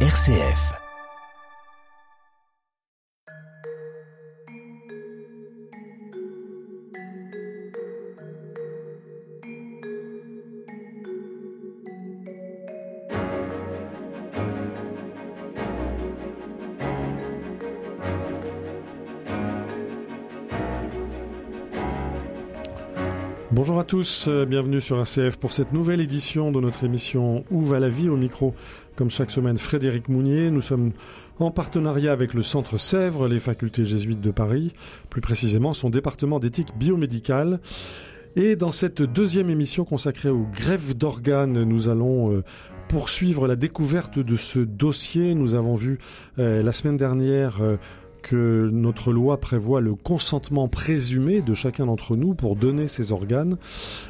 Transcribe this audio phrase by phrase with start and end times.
[0.00, 0.85] RCF.
[23.86, 27.62] Bonjour à tous, euh, bienvenue sur RCF pour cette nouvelle édition de notre émission Où
[27.62, 28.52] va la vie au micro.
[28.96, 30.90] Comme chaque semaine, Frédéric Mounier, nous sommes
[31.38, 34.72] en partenariat avec le Centre Sèvres, les facultés jésuites de Paris,
[35.08, 37.60] plus précisément son département d'éthique biomédicale.
[38.34, 42.42] Et dans cette deuxième émission consacrée aux grèves d'organes, nous allons euh,
[42.88, 45.36] poursuivre la découverte de ce dossier.
[45.36, 46.00] Nous avons vu
[46.40, 47.60] euh, la semaine dernière
[48.26, 53.56] que notre loi prévoit le consentement présumé de chacun d'entre nous pour donner ses organes.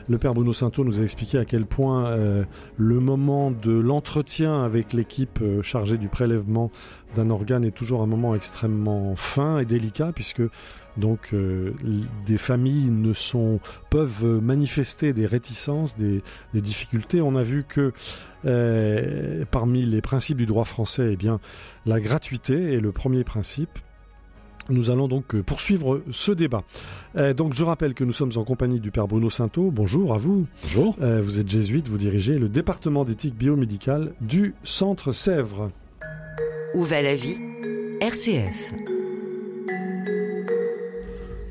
[0.09, 2.45] Le père Bruno Sainteau nous a expliqué à quel point euh,
[2.79, 6.71] le moment de l'entretien avec l'équipe euh, chargée du prélèvement
[7.15, 10.43] d'un organe est toujours un moment extrêmement fin et délicat puisque
[10.96, 11.74] donc euh,
[12.24, 16.23] des familles ne sont peuvent manifester des réticences, des,
[16.55, 17.21] difficultés.
[17.21, 17.93] On a vu que
[19.51, 21.38] parmi les principes du droit français, eh bien
[21.85, 23.79] la gratuité est le premier principe.
[24.68, 26.64] Nous allons donc euh, poursuivre ce débat.
[27.16, 29.70] Euh, donc je rappelle que nous sommes en compagnie du père Bruno Sainteau.
[29.70, 30.46] Bonjour à vous.
[30.62, 30.96] Bonjour.
[31.00, 35.70] Euh, vous êtes jésuite, vous dirigez le département d'éthique biomédicale du Centre Sèvres.
[36.74, 37.38] Où va la vie?
[38.00, 38.74] RCF.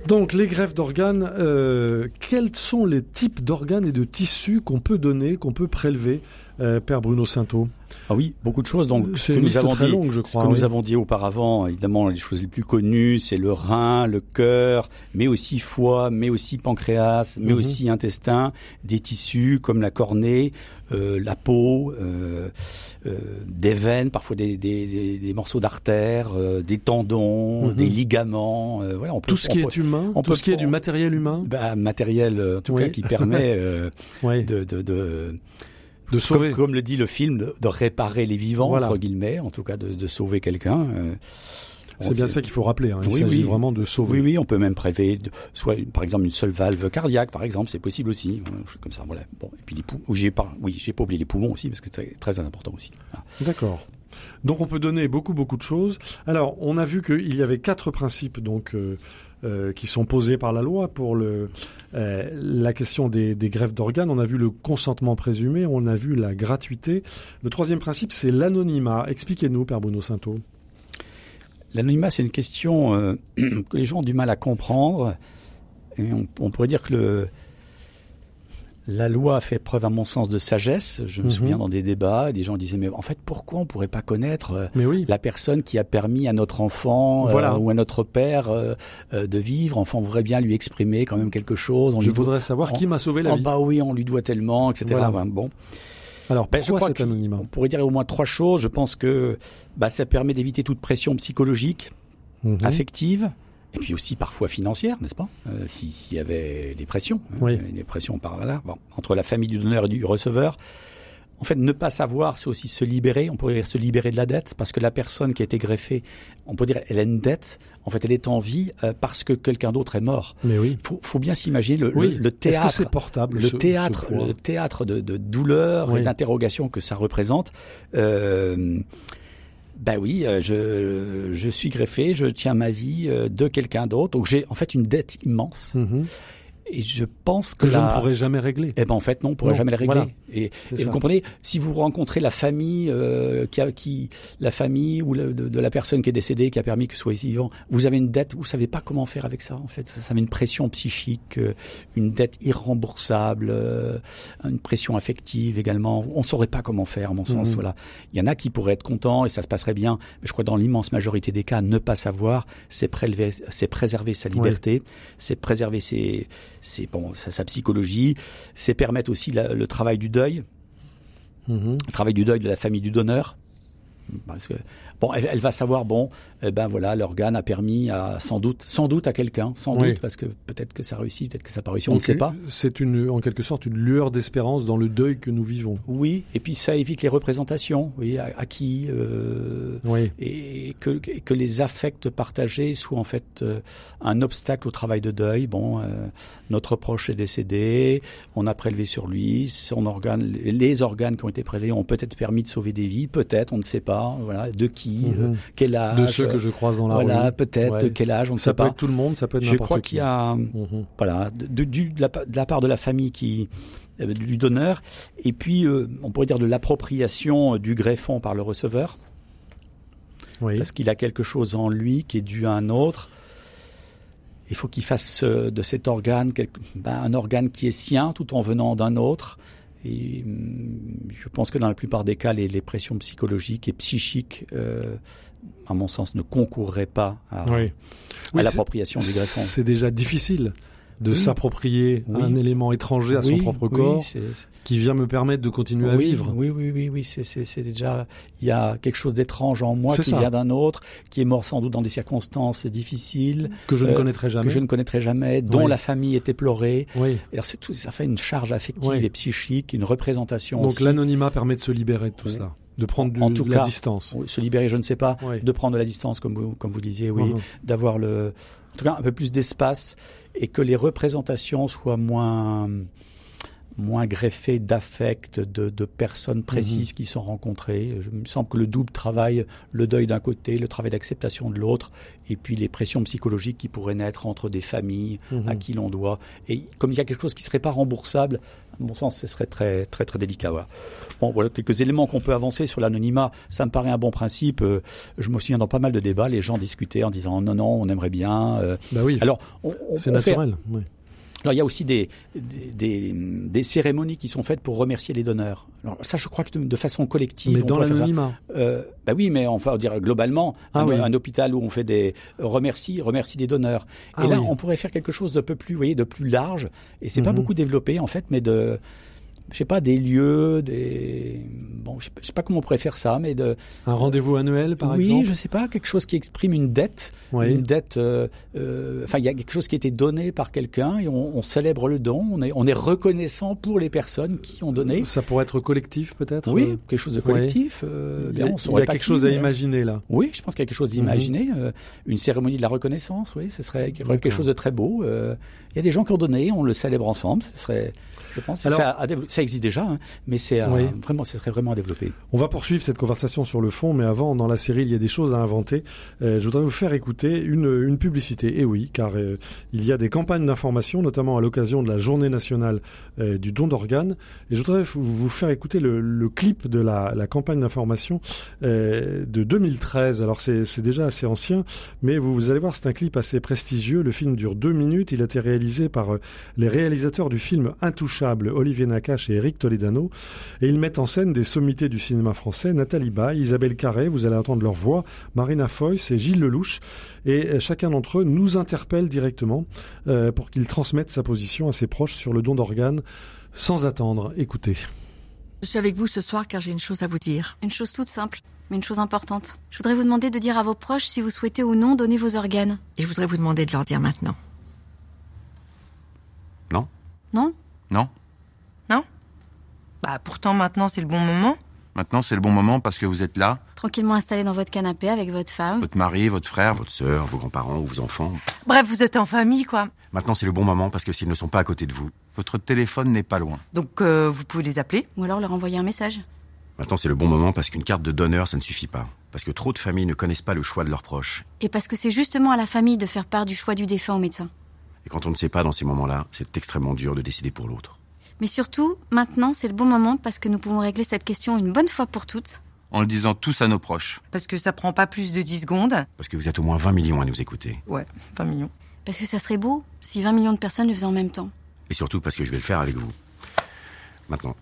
[0.08, 4.99] Donc les greffes d'organes, euh, quels sont les types d'organes et de tissus qu'on peut
[4.99, 6.21] donner, qu'on peut prélever,
[6.59, 7.67] euh, père Bruno Sainteau
[8.09, 8.88] Ah oui, beaucoup de choses.
[8.88, 10.53] Donc, C'est ce que une nous avons très dit, longue, je ce crois, que oui.
[10.53, 14.89] nous avons dit auparavant, évidemment, les choses les plus connues, c'est le rein, le cœur,
[15.14, 17.58] mais aussi foie, mais aussi pancréas, mais Mhm.
[17.59, 20.52] aussi intestin, des tissus comme la cornée,
[20.92, 22.50] euh, la peau, euh,
[23.06, 23.17] euh,
[23.48, 26.30] des veines, parfois des, des, des, des morceaux d'artères,
[26.66, 27.73] des tendons, Mhm.
[27.76, 28.81] des ligaments.
[28.98, 30.67] voilà, on peut, Tout ce qui est humain, on tout peut- ce qui est du
[30.67, 32.83] matériel humain, bah, matériel, en tout Oui.
[32.83, 33.58] cas, qui permet
[34.23, 35.36] ouais, de, de, de
[36.11, 36.49] de sauver.
[36.49, 38.88] comme, comme le dit le film, de, de réparer les vivants, Voilà.
[38.88, 40.88] entre guillemets, en tout cas de, de sauver quelqu'un.
[40.93, 41.14] euh,
[41.99, 42.92] C'est bien ça qu'il faut rappeler.
[42.92, 42.99] hein.
[43.04, 43.43] Il Oui, s'agit oui.
[43.43, 44.20] vraiment de sauver.
[44.20, 47.43] Oui, oui, on peut même prélever, de- soit par exemple une seule valve cardiaque, par
[47.43, 48.52] exemple, c'est possible aussi, euh,
[48.82, 49.04] comme ça.
[49.08, 49.21] Voilà.
[49.39, 50.04] Bon, et puis les poumons.
[50.11, 52.73] J'ai pas, oui, j'ai pas oublié les poumons aussi parce que c'est très, très important
[52.76, 52.92] aussi.
[53.11, 53.26] Voilà.
[53.42, 53.86] D'accord.
[54.45, 55.99] Donc on peut donner beaucoup beaucoup de choses.
[56.26, 58.98] Alors on a vu qu'il y avait quatre principes donc euh,
[59.45, 61.50] euh, qui sont posés par la loi pour le
[61.94, 64.10] euh, la question des, des greffes d'organes.
[64.10, 67.04] On a vu le consentement présumé, on a vu la gratuité.
[67.44, 69.05] Le troisième principe c'est l'anonymat.
[69.08, 70.39] Expliquez-nous, Père Bruno Sainteau.
[71.73, 75.16] L'anonymat, c'est une question euh, que les gens ont du mal à comprendre.
[76.39, 77.28] On pourrait dire que le,
[78.88, 81.02] la loi a fait preuve, à mon sens, de sagesse.
[81.08, 81.32] Je me Mhm.
[81.32, 84.52] souviens dans des débats, des gens disaient, mais en fait, pourquoi on pourrait pas connaître
[84.54, 85.06] euh, Mais oui.
[85.08, 87.58] la personne qui a permis à notre enfant euh, Voilà.
[87.58, 88.76] ou à notre père euh,
[89.14, 89.78] euh, de vivre?
[89.80, 91.96] Enfin, on voudrait bien lui exprimer quand même quelque chose.
[91.96, 93.42] On Je doit- voudrais savoir on- qui m'a sauvé la Oh, vie.
[93.44, 94.86] bah oui, on lui doit tellement, etc.
[94.90, 95.12] Voilà.
[95.26, 95.50] Bon.
[96.30, 97.38] Alors Ben, pourquoi cet anonymat?
[97.42, 98.62] On pourrait dire au moins trois choses.
[98.62, 99.38] Je pense que
[99.78, 101.92] bah, ça permet d'éviter toute pression psychologique,
[102.44, 102.60] Mhm.
[102.64, 103.32] affective.
[103.75, 107.37] Et puis aussi parfois financière, n'est-ce pas Euh, si- S'il y avait des pressions, hein,
[107.41, 107.58] Oui.
[107.58, 110.58] des pressions par là, bon, entre la famille du donneur et du receveur.
[111.37, 113.30] En fait, ne pas savoir, c'est aussi se libérer.
[113.30, 115.58] On pourrait dire se libérer de la dette, parce que la personne qui a été
[115.58, 116.02] greffée,
[116.45, 117.59] on peut dire, elle a une dette.
[117.83, 120.37] En fait, elle est en vie euh, parce que quelqu'un d'autre est mort.
[120.45, 120.77] Mais oui.
[120.81, 122.11] Faut, faut bien s'imaginer le, Oui.
[122.11, 125.89] le, le théâtre que c'est portable le ce- théâtre, ce le théâtre de, de douleur
[125.92, 125.99] Oui.
[125.99, 127.52] et d'interrogation que ça représente.
[127.95, 128.80] Euh,
[129.80, 134.18] ben oui, euh, je, je suis greffé, je tiens ma vie euh, de quelqu'un d'autre,
[134.18, 135.74] donc j'ai en fait une dette immense.
[135.75, 136.06] Mhm.
[136.68, 138.74] Et je pense que, que je la- ne pourrais jamais régler.
[138.75, 139.94] Eh ben en fait non, on pourrait Non, jamais le régler.
[139.95, 140.09] voilà.
[140.36, 140.51] Et, et
[140.84, 144.10] vous comprenez, si vous rencontrez la famille euh, qui, a, qui,
[144.40, 146.94] la famille ou le- de, de la personne qui est décédée, qui a permis que
[146.94, 149.56] ce soit vivant, vous avez une dette, vous savez pas comment faire avec ça.
[149.56, 151.54] En fait, ça, ça met une pression psychique, euh,
[151.96, 153.98] une dette irremboursable, euh,
[154.44, 156.06] une pression affective également.
[156.13, 157.50] On ne saurait pas comment faire, à mon sens.
[157.50, 157.56] Mhm.
[157.56, 157.75] Voilà,
[158.13, 160.34] il y en a qui pourraient être contents et ça se passerait bien, mais je
[160.34, 164.30] crois que dans l'immense majorité des cas, ne pas savoir, c'est prélever, c'est préserver sa
[164.30, 164.81] liberté,
[165.18, 166.28] c'est préserver ses,
[166.62, 168.16] ses bon, sa, sa psychologie,
[168.54, 170.25] c'est permettre aussi la- le travail du deuil
[171.48, 171.77] Mhm.
[171.86, 173.38] le travail du deuil de la famille du donneur.
[174.27, 174.54] Parce que
[175.01, 176.09] bon, elle, elle va savoir bon,
[176.44, 179.89] eh ben voilà, l'organe a permis à sans doute, sans doute à quelqu'un, sans Oui.
[179.92, 182.00] doute parce que peut-être que ça réussit, peut-être que ça n'a pas réussi, on ne
[182.00, 182.33] sait pas.
[182.47, 185.77] C'est une, en quelque sorte, une lueur d'espérance dans le deuil que nous vivons.
[185.88, 190.12] Oui, et puis ça évite les représentations, oui, à, à qui euh, Oui.
[190.19, 193.59] et que, que les affects partagés soient en fait euh,
[194.01, 195.47] un obstacle au travail de deuil.
[195.47, 196.07] Bon, euh,
[196.50, 198.01] notre proche est décédé,
[198.36, 202.15] on a prélevé sur lui, son organe, les organes qui ont été prélevés ont peut-être
[202.15, 203.86] permis de sauver des vies, peut-être, on ne sait pas.
[203.86, 204.18] pas.
[204.19, 205.36] Voilà, de qui, euh, Mhm.
[205.56, 206.00] quel âge.
[206.00, 207.31] De ceux que je croise dans la voilà, rue.
[207.33, 207.92] peut-être Ouais.
[207.92, 208.68] quel âge, on ne Ça sait peut pas.
[208.68, 209.89] être tout le monde, ça peut être Je n'importe crois qui.
[209.89, 210.86] qu'il y a, Mhm.
[210.97, 213.50] voilà, de, du- de la, pa- de la part de la famille qui
[214.01, 214.81] euh, du donneur,
[215.24, 218.97] et puis euh, on pourrait dire de l'appropriation du greffon par le receveur,
[220.42, 220.57] Oui.
[220.57, 223.09] parce qu'il a quelque chose en lui qui est dû à un autre.
[224.50, 228.36] Il faut qu'il fasse de cet organe quelque- ben, un organe qui est sien, tout
[228.36, 229.39] en venant d'un autre.
[229.86, 230.80] Et hum,
[231.10, 234.96] je pense que dans la plupart des cas, les, les pressions psychologiques et psychiques, euh,
[235.68, 237.68] à mon sens, ne concourraient pas à, Oui.
[237.68, 237.72] à
[238.34, 239.42] Oui, l'appropriation du greffon.
[239.42, 240.54] C'est déjà difficile
[241.01, 241.18] de Oui.
[241.18, 242.21] s'approprier Oui.
[242.24, 244.03] un élément étranger à son propre oui, corps
[244.63, 246.31] qui vient me permettre de continuer à vivre.
[246.36, 248.07] Oui, oui, oui, oui, c'est, c'est, c'est déjà,
[248.42, 250.18] il y a quelque chose d'étrange en moi qui ça.
[250.19, 250.81] vient d'un autre,
[251.12, 254.45] qui est mort sans doute dans des circonstances difficiles, Que je ne Euh, connaîtrai jamais.
[254.45, 256.88] que je ne connaîtrai jamais, dont la famille est éplorée.
[256.95, 257.18] Oui.
[257.31, 261.30] Et alors c'est tout, ça fait une charge affective et psychique, une représentation Donc l'anonymat
[261.30, 263.63] permet de se libérer de tout cela, de prendre du- En tout de la cas,
[263.65, 264.15] distance.
[264.25, 265.42] Se libérer, je ne sais pas, Oui.
[265.44, 267.33] de prendre de la distance, comme vous, comme vous disiez, oui,
[267.63, 268.33] d'avoir le,
[268.74, 269.95] en tout cas, un peu plus d'espace
[270.36, 272.70] et que les représentations soient moins,
[273.77, 276.94] moins greffées d'affects, de, de personnes précises Mhm.
[276.95, 277.98] qui sont rencontrées.
[278.01, 281.50] Je, il me semble que le double travail, le deuil d'un côté, le travail d'acceptation
[281.50, 281.92] de l'autre,
[282.30, 285.48] et puis les pressions psychologiques qui pourraient naître entre des familles Mhm.
[285.48, 286.19] à qui l'on doit.
[286.48, 288.39] Et comme il y a quelque chose qui serait pas remboursable,
[288.80, 290.51] à mon sens, ce serait très, très, très délicat.
[290.51, 290.68] Voilà.
[291.21, 293.31] Bon, voilà quelques éléments qu'on peut avancer sur l'anonymat.
[293.50, 294.62] Ça me paraît un bon principe.
[294.62, 294.81] Euh,
[295.18, 297.68] Je me souviens dans pas mal de débats, les gens discutaient en disant non, non,
[297.81, 298.57] on aimerait bien.
[298.60, 298.78] euh.
[298.92, 300.57] Bah oui, Alors, on, on- c'est on fait- naturel.
[300.69, 300.81] oui.
[301.45, 305.13] Alors, il y a aussi des, des, des, des cérémonies qui sont faites pour remercier
[305.13, 305.68] les donneurs.
[305.83, 308.33] Alors, ça, je crois que de, de façon collective, Mais on dans l'anonymat.
[308.56, 310.95] Euh, bah oui, mais enfin, on va dire globalement, Ah un, oui.
[310.95, 313.86] un hôpital où on fait des remercie, remercie des donneurs.
[314.15, 314.45] Ah et là, oui.
[314.50, 316.69] on pourrait faire quelque chose de peu plus, vous voyez, de plus large.
[317.01, 317.36] Et c'est pas Mhm.
[317.38, 318.80] beaucoup développé en fait, mais de,
[319.51, 321.39] je sais pas, des lieux, des,
[321.83, 323.56] bon, je sais pas- je sais pas comment on pourrait faire ça, mais de,
[323.86, 325.25] Un rendez-vous annuel, par oui, exemple.
[325.27, 327.51] je sais pas, quelque chose qui exprime une dette, Oui.
[327.51, 327.97] une dette.
[327.97, 331.07] euh, euh, Enfin, il y a quelque chose qui a été donné par quelqu'un et
[331.07, 332.25] on, on célèbre le don.
[332.31, 335.03] On est, on est reconnaissant pour les personnes qui ont donné.
[335.03, 336.51] Ça pourrait être collectif, peut-être.
[336.51, 337.83] Oui, euh, quelque chose de collectif.
[337.88, 339.30] euh, Il y a, bien, on il saurait y a pas quelque qui, chose à
[339.30, 340.01] mais- imaginer là.
[340.09, 341.50] oui, je pense qu'il y a quelque chose d'imaginer.
[341.56, 341.71] euh,
[342.07, 345.03] une cérémonie de la reconnaissance, oui, ce serait quelque chose de très beau.
[345.03, 347.44] Il y a des gens qui ont donné, on le célèbre ensemble.
[347.44, 347.92] Ce serait,
[348.33, 349.98] je pense, Alors- ça, à ça existe déjà, hein,
[350.28, 352.14] mais c'est vraiment, ce serait vraiment à développer.
[352.32, 354.96] On va poursuivre cette conversation sur le fond, mais avant, dans la série, il y
[354.96, 355.84] a des choses à inventer.
[356.22, 358.62] Euh, je voudrais vous faire écouter une, une publicité.
[358.62, 359.38] Et oui, car euh,
[359.74, 362.80] il y a des campagnes d'information, notamment à l'occasion de la Journée nationale
[363.20, 364.16] euh, du don d'organes.
[364.50, 368.22] Et je voudrais vous, faire écouter le, le clip de la, la campagne d'information
[368.62, 370.22] de 2013.
[370.22, 371.66] Alors c'est déjà assez ancien,
[372.02, 374.02] mais vous, vous allez voir, c'est un clip assez prestigieux.
[374.02, 375.12] Le film dure deux minutes.
[375.12, 376.18] Il a été réalisé par
[376.56, 380.10] les réalisateurs du film Intouchable, Olivier Nakache et Eric Toledano.
[380.62, 384.25] Et ils mettent en scène des sommités du cinéma français, Nathalie Baye, Isabelle Carré, vous
[384.25, 385.04] allez entendre leur voix,
[385.36, 386.80] Marina Foïs et Gilles Lelouch.
[387.25, 389.66] Et euh, chacun d'entre eux nous interpelle directement
[390.07, 393.01] euh, pour qu'il transmette sa position à ses proches sur le don d'organes
[393.51, 394.33] sans attendre.
[394.38, 394.77] Écoutez.
[395.62, 397.57] Je suis avec vous ce soir car j'ai une chose à vous dire.
[397.63, 399.57] Une chose toute simple, mais une chose importante.
[399.71, 402.18] Je voudrais vous demander de dire à vos proches si vous souhaitez ou non donner
[402.18, 402.78] vos organes.
[402.98, 404.36] Et je voudrais vous demander de leur dire maintenant.
[407.33, 407.54] Non?
[407.92, 408.10] Non
[410.06, 411.57] Bah pourtant maintenant c'est le bon moment.
[411.96, 415.07] Maintenant, c'est le bon moment parce que vous êtes là, Tranquillement installé dans votre canapé
[415.07, 415.80] avec votre femme.
[415.80, 418.33] votre mari, votre frère, votre sœur, vos grands-parents ou vos enfants.
[418.68, 419.88] Bref, vous êtes en famille quoi.
[420.12, 422.09] Maintenant, c'est le bon moment parce que s'ils ne sont pas à côté de vous,
[422.35, 423.59] votre téléphone n'est pas loin.
[423.74, 425.07] Donc euh, vous pouvez les appeler.
[425.18, 426.19] Ou alors leur envoyer un message.
[426.78, 429.07] maintenant c'est le bon moment parce qu'une carte de donneur, ça ne suffit pas.
[429.31, 431.45] Parce que trop de familles ne connaissent pas le choix de leurs proches.
[431.62, 434.16] Et parce que c'est justement à la famille de faire part du choix du défunt
[434.16, 434.50] au médecin.
[435.06, 437.68] Et quand on ne sait pas dans ces moments-là, c'est extrêmement dur de décider pour
[437.69, 438.00] l'autre.
[438.42, 441.71] Mais surtout, maintenant, c'est le bon moment parce que nous pouvons régler cette question une
[441.71, 442.61] bonne fois pour toutes.
[442.92, 444.19] En le disant tous à nos proches.
[444.31, 446.06] Parce que ça prend pas plus de 10 secondes.
[446.18, 447.81] Parce que vous êtes au moins 20 millions à nous écouter.
[447.87, 448.06] Ouais,
[448.37, 448.69] 20 millions.
[449.06, 451.49] Parce que ça serait beau si 20 millions de personnes le faisaient en même temps.
[451.89, 453.11] Et surtout parce que je vais le faire avec vous.
[454.30, 454.56] Maintenant.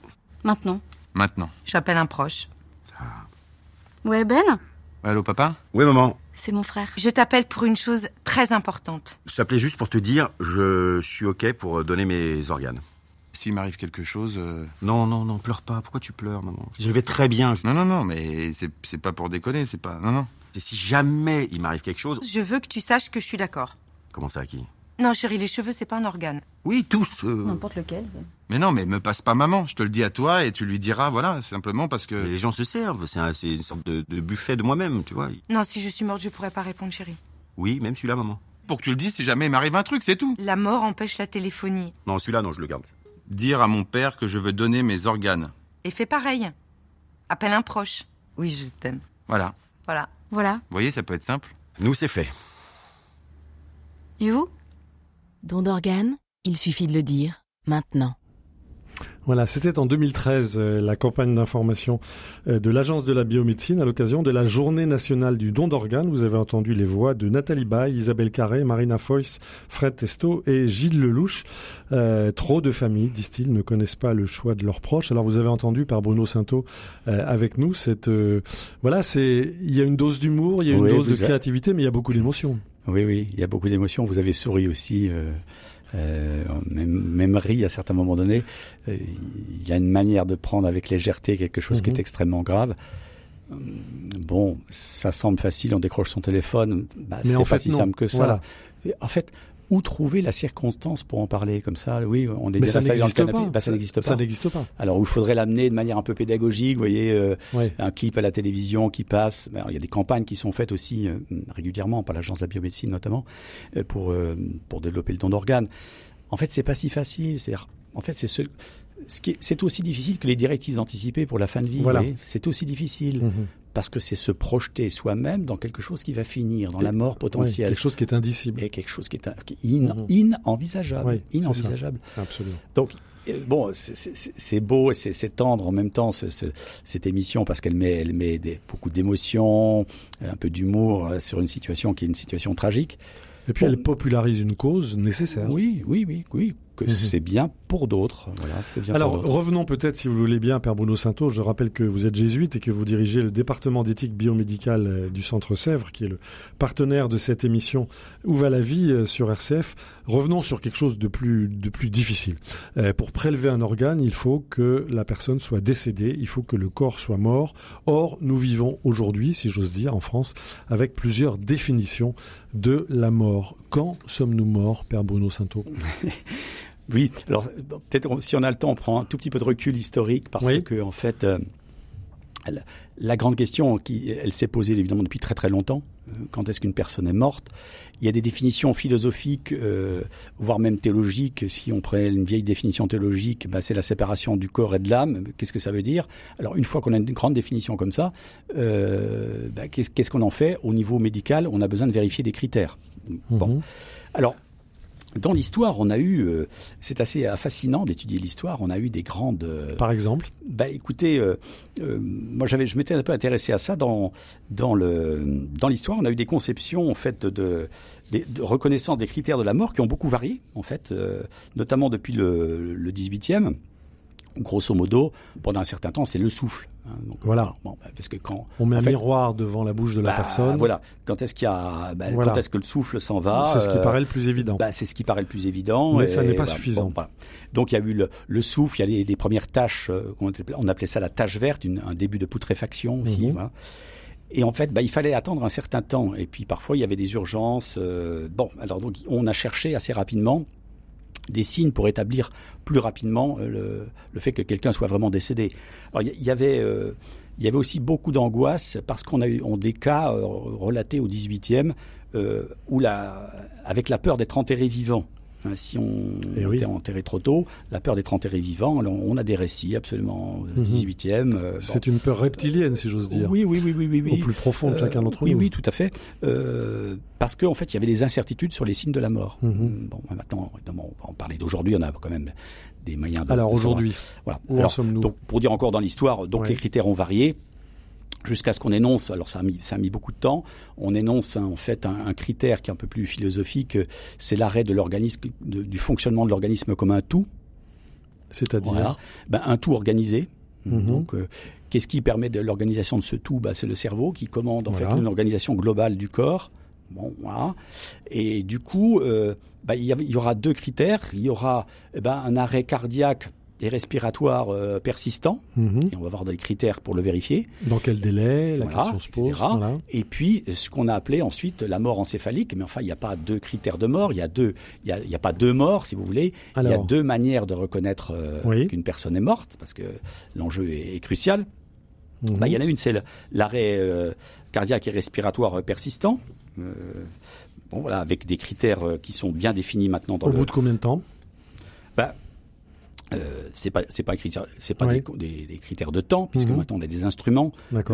[0.43, 0.81] Maintenant.
[1.13, 1.49] Maintenant.
[1.65, 2.47] J'appelle un proche.
[4.05, 4.43] Ouais, Ben
[5.03, 5.55] Allô, papa?
[5.73, 6.17] Oui, maman.
[6.33, 6.89] C'est mon frère.
[6.97, 9.19] Je t'appelle pour une chose très importante.
[9.25, 12.79] Je t'appelais juste pour te dire, je suis OK pour donner mes organes.
[13.33, 14.35] S'il m'arrive quelque chose...
[14.37, 15.81] euh, Non, non, non, pleure pas.
[15.81, 16.71] Pourquoi tu pleures, maman?
[16.79, 17.55] Je vais très bien.
[17.63, 19.99] Non, non, non, mais c'est c'est pas pour déconner, c'est pas...
[19.99, 20.27] Non, non.
[20.55, 22.19] Et si jamais il m'arrive quelque chose...
[22.31, 23.75] Je veux que tu saches que je suis d'accord.
[24.11, 24.63] Comment ça, à qui?
[24.99, 26.41] Non, chérie, les cheveux, c'est pas un organe.
[26.63, 27.23] Oui, tous.
[27.23, 28.05] euh, N'importe lequel.
[28.49, 30.65] Mais non, mais me passe pas maman, je te le dis à toi et tu
[30.67, 32.27] lui diras, voilà, simplement parce mais que...
[32.27, 33.07] Les gens se servent.
[33.07, 35.29] C'est un- c'est une sorte de, de buffet de moi-même, tu vois.
[35.49, 37.15] Non, si je suis morte, je pourrais pas répondre, chérie.
[37.57, 38.39] Oui, même celui-là, maman.
[38.67, 40.35] Pour que tu le dises si jamais il m'arrive un truc, c'est tout.
[40.37, 41.91] La mort empêche la téléphonie.
[42.05, 42.83] Non, celui-là, non, je le garde.
[43.27, 45.51] Dire à mon père que je veux donner mes organes.
[45.83, 46.51] Et fais pareil.
[47.29, 48.03] Appelle un proche.
[48.37, 48.99] Oui, je t'aime.
[49.27, 49.53] Voilà.
[49.85, 50.09] Voilà.
[50.31, 50.53] Voilà.
[50.53, 51.55] Vous voyez, ça peut être simple.
[51.79, 52.29] Nous, c'est fait.
[54.19, 54.49] Et vous?
[55.43, 58.15] Don d'organes, il suffit de le dire, maintenant.
[59.25, 61.99] Voilà, c'était en 2013 euh, la campagne d'information
[62.47, 66.09] euh, de l'Agence de la biomédecine à l'occasion de la Journée nationale du don d'organes.
[66.09, 70.67] Vous avez entendu les voix de Nathalie Baye, Isabelle Carré, Marina Foyce, Fred Testo et
[70.67, 71.43] Gilles Lelouch.
[71.93, 75.11] Euh, trop de familles, disent-ils, ne connaissent pas le choix de leurs proches.
[75.11, 76.65] Alors vous avez entendu par Bruno Sainteau
[77.07, 78.09] euh, avec nous cette
[78.81, 81.13] voilà, c'est il y a une dose d'humour, il y a une Oui, dose de
[81.23, 82.59] a- créativité, mais il y a beaucoup d'émotions.
[82.87, 84.03] Oui, oui, il y a beaucoup d'émotions.
[84.03, 85.09] Vous avez souri aussi,
[85.95, 87.35] euh, même, même
[87.65, 88.43] à certains moments donnés.
[88.87, 88.97] Euh,
[89.61, 91.95] Il y a une manière de prendre avec légèreté quelque chose qui Mhm.
[91.95, 92.75] est extrêmement grave.
[93.51, 93.59] Hum,
[94.19, 96.85] Bon, ça semble facile, on décroche son téléphone.
[96.97, 97.77] Bah, c'est pas fait, si non.
[97.79, 98.17] simple que ça.
[98.17, 98.41] Voilà.
[99.01, 99.31] En fait,
[99.69, 102.01] où trouver la circonstance pour en parler comme ça?
[102.05, 103.33] Oui, on est Mais bien ça installé dans le canapé.
[103.33, 103.45] pas.
[103.49, 104.01] Bah, ça n'existe pas.
[104.01, 104.65] Ça n'existe pas.
[104.77, 107.73] Alors, il faudrait l'amener de manière un peu pédagogique, vous voyez, euh, Ouais.
[107.79, 109.49] un clip à la télévision qui passe.
[109.55, 111.17] Alors, il y a des campagnes qui sont faites aussi euh,
[111.55, 113.25] régulièrement par l'agence de la biomédecine notamment
[113.77, 114.13] euh, pour
[114.69, 115.67] pour développer le don d'organes.
[116.29, 117.39] En fait, c'est pas si facile.
[117.39, 117.53] C'est
[117.93, 118.41] en fait c'est ce,
[119.63, 121.79] aussi difficile que les directives anticipées pour la fin de vie.
[121.81, 122.03] Voilà.
[122.21, 123.47] C'est aussi difficile Mhm.
[123.73, 127.17] Parce que c'est se projeter soi-même dans quelque chose qui va finir dans la mort
[127.17, 127.69] potentielle.
[127.69, 128.61] quelque chose qui est indicible.
[128.63, 130.05] Et quelque chose qui est, qui in- Mhm.
[130.09, 131.09] inenvisageable.
[131.09, 131.43] Oui, c'est ça.
[131.43, 131.99] inenvisageable.
[132.17, 132.57] Absolument.
[132.75, 132.91] Donc,
[133.29, 136.45] euh, bon, c'est- beau et c'est tendre en même temps ce- ce-
[136.83, 139.85] cette émission parce qu'elle met, elle met des, beaucoup d'émotions,
[140.21, 142.97] un peu d'humour euh, sur une situation qui est une situation tragique.
[143.49, 143.71] Et puis Bon.
[143.71, 145.49] elle popularise une cause nécessaire.
[145.49, 146.91] Oui, oui, oui, oui, que Mhm.
[146.91, 148.29] c'est bien pour d'autres.
[148.37, 151.29] Voilà, bien Alors pour revenons peut-être, si vous le voulez bien, Père Bruno Sainto.
[151.29, 155.09] Je rappelle que vous êtes jésuite et que vous dirigez le département d'éthique biomédicale euh,
[155.09, 156.19] du Centre Sèvres, qui est le
[156.59, 157.87] partenaire de cette émission
[158.25, 159.75] Où va la vie euh, sur RCF.
[160.05, 162.35] Revenons sur quelque chose de plus de plus difficile.
[162.77, 166.55] Euh, pour prélever un organe, il faut que la personne soit décédée, il faut que
[166.55, 167.53] le corps soit mort.
[167.85, 170.33] Or, nous vivons aujourd'hui, si j'ose dire, en France,
[170.69, 172.13] avec plusieurs définitions
[172.53, 173.55] de la mort.
[173.69, 175.65] Quand sommes-nous morts, Père Bruno Sainto
[176.91, 177.45] Oui, alors
[177.89, 180.29] peut-être si on a le temps, on prend un tout petit peu de recul historique
[180.29, 180.63] parce Oui.
[180.63, 181.37] que en fait, euh,
[182.47, 182.61] la,
[182.97, 185.81] la grande question qui elle s'est posée évidemment depuis très très longtemps.
[186.09, 187.47] euh, Quand est-ce qu'une personne est morte?
[188.01, 190.03] Il y a des définitions philosophiques, euh,
[190.39, 191.45] voire même théologiques.
[191.47, 194.89] Si on prenait une vieille définition théologique, bah, c'est la séparation du corps et de
[194.89, 195.23] l'âme.
[195.37, 196.09] Qu'est-ce que ça veut dire?
[196.37, 198.11] Alors une fois qu'on a une grande définition comme ça,
[198.57, 200.57] euh, bah, qu'est-ce qu'est-ce qu'on en fait?
[200.63, 202.77] Au niveau médical, on a besoin de vérifier des critères.
[203.29, 203.61] Bon, Mhm.
[204.13, 204.35] alors
[205.19, 206.47] dans l'histoire, on a eu, euh,
[206.81, 208.61] c'est assez fascinant d'étudier l'histoire.
[208.61, 209.43] On a eu des grandes.
[209.43, 211.35] euh, Par exemple bah, écoutez, euh,
[211.79, 214.11] euh, moi j'avais, je m'étais un peu intéressé à ça dans
[214.51, 215.23] dans le
[215.59, 215.97] dans l'histoire.
[215.99, 217.69] On a eu des conceptions en fait de,
[218.11, 221.23] de, de reconnaissance des critères de la mort qui ont beaucoup varié en fait, euh,
[221.55, 223.55] notamment depuis le, le 18e.
[224.39, 225.11] Grosso modo,
[225.41, 226.67] pendant un certain temps, c'est le souffle.
[226.87, 226.91] hein.
[227.07, 227.53] Donc, Voilà.
[227.63, 230.09] Bon, bah, parce que quand On met un fait, miroir devant la bouche de la
[230.11, 230.57] bah, personne.
[230.57, 230.81] Voilà.
[231.05, 232.31] Quand est-ce qu'il y a, bah, Voilà.
[232.31, 234.57] quand est-ce que le souffle s'en va C'est ce qui euh, paraît le plus évident.
[234.71, 235.93] c'est ce qui paraît le plus évident.
[235.93, 236.91] Mais et ça n'est pas suffisant.
[236.93, 237.03] Bon.
[237.53, 239.89] Donc il y a eu le, le souffle, il y a les, les premières tâches,
[239.91, 240.15] euh,
[240.57, 243.27] on appelait, ça la tâche verte, une- un début de putréfaction aussi.
[243.27, 243.45] Mhm.
[244.31, 246.15] Et en fait, bah, il fallait attendre un certain temps.
[246.15, 247.77] Et puis parfois, il y avait des urgences.
[247.79, 250.45] euh, bon, alors donc on a cherché assez rapidement
[251.29, 252.31] des signes pour établir
[252.65, 255.51] plus rapidement euh, le, le fait que quelqu'un soit vraiment décédé.
[255.93, 256.93] Alors il y, avait euh,
[257.37, 260.99] il y avait aussi beaucoup d'angoisse parce qu'on a eu on, des cas euh, relatés
[260.99, 261.73] au 18e
[262.15, 263.31] euh, où la,
[263.65, 265.05] avec la peur d'être enterré vivant.
[265.45, 265.99] Hein, si on
[266.37, 266.55] Eh oui.
[266.57, 270.59] était enterré trop tôt, la peur d'être enterré vivant, on a des récits absolument euh,
[270.61, 270.63] Mhm.
[270.65, 271.33] 18e.
[271.35, 271.57] euh, bon.
[271.59, 273.29] C'est une peur reptilienne, si j'ose dire.
[273.29, 274.19] Oui, oui, oui, oui, oui, oui.
[274.21, 275.39] Au plus profond de Euh, chacun d'entre oui, nous.
[275.39, 275.91] Oui, tout à fait.
[276.23, 279.37] Euh, parce qu'en fait, il y avait des incertitudes sur les signes de la mort.
[279.41, 279.87] Mhm.
[279.89, 281.75] Bon, maintenant, évidemment, on va en parler d'aujourd'hui.
[281.77, 282.31] On a quand même
[282.85, 283.25] des moyens.
[283.25, 283.93] De, Alors aujourd'hui,
[284.25, 284.39] voilà.
[284.49, 285.01] où en sommes-nous?
[285.01, 286.49] donc, pour dire encore dans l'histoire, donc Ouais.
[286.49, 287.35] les critères ont varié
[288.25, 289.11] jusqu'à ce qu'on énonce.
[289.11, 290.43] Alors ça a mis ça a mis beaucoup de temps.
[290.77, 293.77] On énonce hein, en fait un, un critère qui est un peu plus philosophique.
[294.17, 297.25] C'est l'arrêt de l'organisme, du fonctionnement de l'organisme comme un tout.
[298.31, 298.97] c'est-à-dire Voilà.
[299.29, 300.27] Ben, un tout organisé.
[300.65, 300.85] Mhm.
[300.85, 301.27] Donc, euh,
[301.69, 303.39] qu'est-ce qui permet de l'organisation de ce tout?
[303.39, 304.89] Ben, C'est le cerveau qui commande en Voilà.
[304.91, 306.51] fait une organisation globale du corps.
[306.91, 307.53] Bon, voilà.
[308.09, 311.01] Et du coup, euh, ben, il y, il y aura deux critères.
[311.13, 313.29] Il y aura eh ben, un arrêt cardiaque
[313.63, 315.39] et respiratoire euh, persistant.
[315.55, 315.79] Mhm.
[315.91, 317.47] Et on va voir des critères pour le vérifier.
[317.61, 319.37] Dans quel délai La Voilà, question se pose.
[319.37, 319.77] Voilà.
[319.89, 322.55] Et puis, ce qu'on a appelé ensuite la mort encéphalique.
[322.57, 324.11] Mais enfin, il n'y a pas deux critères de mort.
[324.11, 324.53] Il y a deux.
[324.83, 326.33] Il y a, y a pas deux morts, si vous voulez.
[326.57, 328.67] il y a deux manières de reconnaître euh, Oui.
[328.67, 329.83] qu'une personne est morte, parce que
[330.35, 331.45] l'enjeu est, est crucial.
[332.23, 332.35] Mhm.
[332.37, 332.93] Bah, il y en a une, c'est
[333.31, 334.11] l'arrêt euh,
[334.51, 336.19] cardiaque et respiratoire persistant.
[337.71, 340.37] Bon, voilà, avec des critères qui sont bien définis maintenant dans Au le.
[340.37, 341.01] bout de combien de temps?
[341.97, 342.13] Bah,
[343.13, 345.01] Euh, c'est pas c'est pas critère c'est pas Oui.
[345.17, 346.57] des, des- des critères de temps puisque Mhm.
[346.57, 347.51] maintenant on a des instruments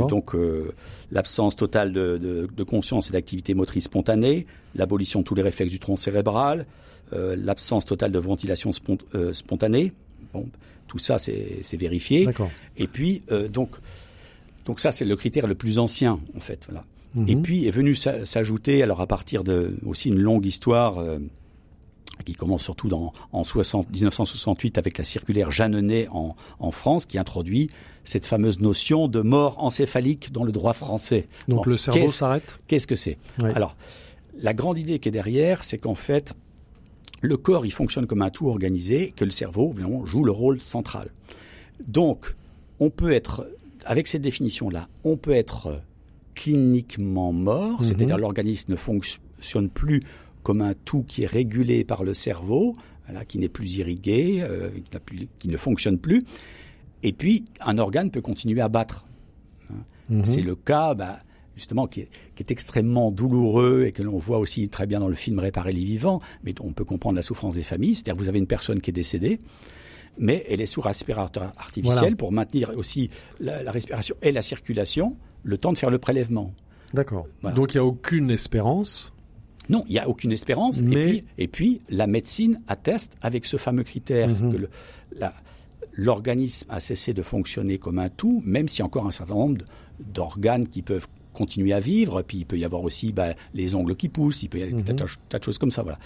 [0.08, 0.74] donc euh,
[1.12, 4.46] l'absence totale de, de- de conscience et d'activité motrice spontanée
[4.76, 6.66] l'abolition de tous les réflexes du tronc cérébral
[7.14, 9.92] euh, l'absence totale de ventilation spont- euh, spontanée
[10.34, 10.48] bon
[10.88, 12.26] tout ça c'est vérifié
[12.78, 13.22] et puis
[13.52, 13.72] donc
[14.66, 16.86] donc ça c'est le critère le plus ancien en fait voilà
[17.16, 17.26] Mhm.
[17.28, 21.00] et puis est venu s'a- s'ajouter, alors à partir de aussi une longue histoire
[22.26, 27.18] qui commence surtout dans, en 60, 1968 avec la circulaire Jeanneney en, en France, qui
[27.18, 27.70] introduit
[28.04, 31.28] cette fameuse notion de mort encéphalique dans le droit français.
[31.48, 33.18] Donc Bon, le cerveau s'arrête Qu'est-ce que c'est?
[33.42, 33.50] Oui.
[33.56, 33.76] Alors,
[34.42, 36.34] la grande idée qui est derrière, c'est qu'en fait,
[37.22, 40.62] le corps, il fonctionne comme un tout organisé, que le cerveau, évidemment, joue le rôle
[40.62, 41.10] central.
[41.88, 42.36] Donc,
[42.80, 43.48] on peut être,
[43.86, 45.82] avec cette définition-là, on peut être
[46.36, 47.86] cliniquement mort, Mhm.
[47.86, 50.02] c'est-à-dire l'organisme ne fonctionne plus
[50.44, 54.70] comme un tout qui est régulé par le cerveau, voilà, qui n'est plus irrigué, euh,
[54.70, 56.24] qui, n'a plus- qui ne fonctionne plus.
[57.04, 59.06] Et puis, un organe peut continuer à battre.
[60.10, 60.26] Mhm.
[60.26, 61.20] C'est le cas, bah,
[61.56, 65.08] justement, qui est, qui est extrêmement douloureux et que l'on voit aussi très bien dans
[65.08, 67.96] le film Réparer les vivants, mais on peut comprendre la souffrance des familles.
[67.96, 69.40] C'est-à-dire vous avez une personne qui est décédée,
[70.18, 72.16] mais elle est sous respirateur artificiel Voilà.
[72.16, 76.54] pour maintenir aussi la, la respiration et la circulation le temps de faire le prélèvement.
[76.94, 77.28] D'accord.
[77.42, 77.56] Voilà.
[77.56, 79.14] Donc il n'y a aucune espérance.
[79.70, 80.82] Non, il n'y a aucune espérance.
[80.82, 84.52] Mais- Et, puis, et puis, la médecine atteste avec ce fameux critère Mhm.
[84.54, 84.70] que
[85.94, 89.36] l'organisme a cessé de fonctionner comme un tout, même s'il y a encore un certain
[89.36, 89.64] nombre
[90.00, 92.22] d'organes qui peuvent continuer à vivre.
[92.22, 94.82] Puis il peut y avoir aussi bah, les ongles qui poussent, il peut y avoir
[94.82, 94.98] des Mhm.
[94.98, 95.84] tas, de- tas de choses comme ça.
[95.84, 96.00] Voilà.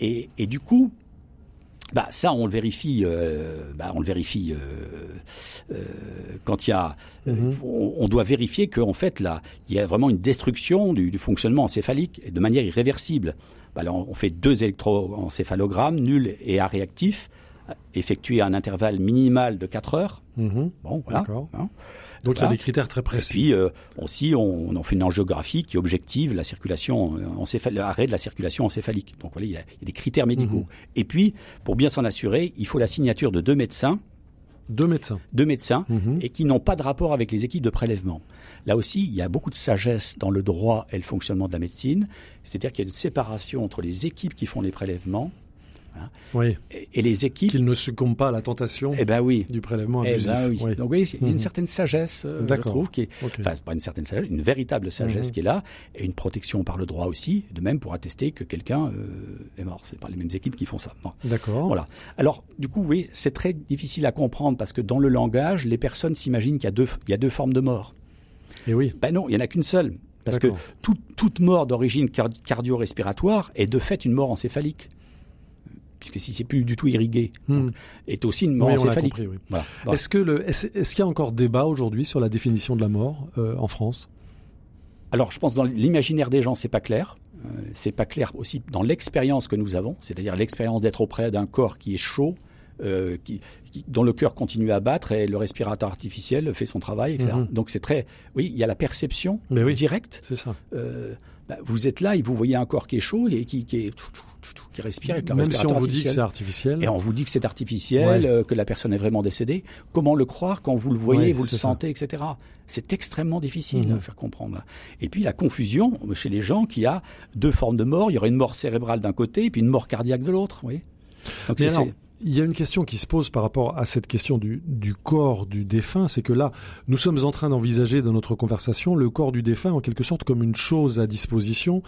[0.00, 0.90] Et, et du coup,
[1.92, 3.02] bah, ça, on le vérifie.
[3.04, 5.06] euh, bah, on le vérifie euh,
[5.72, 5.84] euh,
[6.44, 6.96] quand il y a.
[7.28, 7.54] euh, Mhm.
[7.62, 11.18] on, on doit vérifier qu'en fait, là, il y a vraiment une destruction du, du
[11.18, 13.34] fonctionnement encéphalique et de manière irréversible.
[13.74, 17.28] Bah, là, on on fait deux électroencéphalogrammes, nuls et à réactifs,
[17.94, 20.22] effectués à un intervalle minimal de 4 heures.
[20.36, 20.70] Mhm.
[20.84, 21.20] Bon, voilà.
[22.26, 23.32] Donc il y a des critères très Et précis.
[23.32, 23.68] puis euh,
[23.98, 28.18] aussi, on, on en fait une angiographie qui objective la circulation, euh, l'arrêt de la
[28.18, 29.14] circulation encéphalique.
[29.20, 30.58] Donc voilà, il y a, il y a des critères médicaux.
[30.60, 30.66] Mhm.
[30.96, 33.98] Et puis, pour bien s'en assurer, il faut la signature de deux médecins,
[34.68, 35.20] Deux médecins.
[35.32, 36.18] deux médecins, Mhm.
[36.20, 38.20] et qui n'ont pas de rapport avec les équipes de prélèvement.
[38.66, 41.52] Là aussi, il y a beaucoup de sagesse dans le droit et le fonctionnement de
[41.52, 42.08] la médecine.
[42.42, 45.30] C'est-à-dire qu'il y a une séparation entre les équipes qui font les prélèvements
[46.34, 46.56] Oui.
[46.70, 47.50] et, et les équipes.
[47.50, 49.46] Qu'ils ne succombent pas à la tentation Eh ben oui.
[49.50, 50.28] du prélèvement Eh abusif.
[50.30, 50.58] ben oui.
[50.62, 50.76] Oui.
[50.76, 51.32] Donc oui, il y a Mhm.
[51.32, 53.36] une certaine sagesse, euh, je trouve, qui est, Ok.
[53.40, 55.32] enfin, pas une certaine sagesse, une véritable sagesse Mhm.
[55.32, 55.62] qui est là,
[55.94, 59.64] et une protection par le droit aussi, de même pour attester que quelqu'un euh, est
[59.64, 59.80] mort.
[59.84, 60.92] C'est pas les mêmes équipes qui font ça.
[61.24, 61.66] D'accord.
[61.66, 61.86] Voilà.
[62.18, 65.78] Alors, du coup, oui, c'est très difficile à comprendre parce que dans le langage, les
[65.78, 67.94] personnes s'imaginent qu'il y a deux, il y a deux formes de mort.
[68.66, 68.92] Et oui.
[69.00, 69.94] Ben non, il y en a qu'une seule.
[70.24, 70.48] Parce que
[70.82, 74.88] tout- toute mort d'origine car- cardio-respiratoire est de fait une mort encéphalique.
[75.98, 77.70] Puisque si c'est plus du tout irrigué, Hmm.
[78.06, 79.12] est aussi une mort Oui, encéphalique.
[79.14, 79.36] compris, oui.
[79.48, 79.64] Voilà.
[79.84, 79.94] Voilà.
[79.94, 82.80] Est-ce que le, est-ce, est-ce qu'il y a encore débat aujourd'hui sur la définition de
[82.82, 84.08] la mort euh, en France?
[85.12, 87.16] Alors, je pense dans l'imaginaire des gens, c'est pas clair.
[87.44, 91.46] Euh, c'est pas clair aussi dans l'expérience que nous avons, c'est-à-dire l'expérience d'être auprès d'un
[91.46, 92.34] corps qui est chaud,
[92.82, 96.78] euh, qui, qui- dont le cœur continue à battre et le respirateur artificiel fait son
[96.80, 97.32] travail, etc.
[97.34, 97.48] Mhm.
[97.52, 98.04] Donc c'est très,
[98.34, 99.74] oui, il y a la perception Mais oui.
[99.74, 100.18] directe.
[100.22, 100.54] C'est ça.
[101.48, 103.86] Bah, vous êtes là et vous voyez un corps qui est chaud et qui, qui
[103.86, 103.94] est
[104.72, 106.82] qui respire avec Même si on vous dit que c'est artificiel.
[106.84, 108.26] Et on vous dit que c'est artificiel, Ouais.
[108.28, 109.64] euh, que la personne est vraiment décédée.
[109.92, 111.56] Comment le croire quand vous le voyez, Ouais, vous le ça.
[111.58, 112.22] sentez, etc.
[112.66, 113.96] C'est extrêmement difficile Mhm.
[113.96, 114.62] à faire comprendre.
[115.00, 117.02] Et puis la confusion chez les gens qu'il y a
[117.34, 118.10] deux formes de mort.
[118.10, 120.60] Il y aurait une mort cérébrale d'un côté et puis une mort cardiaque de l'autre.
[120.62, 120.80] Oui.
[121.48, 121.70] Donc c'est-
[122.20, 124.62] il y a une question qui se pose par rapport à cette question du,
[125.02, 126.50] corps du défunt, c'est que là,
[126.88, 130.24] nous sommes en train d'envisager dans notre conversation le corps du défunt en quelque sorte
[130.24, 131.82] comme une chose à disposition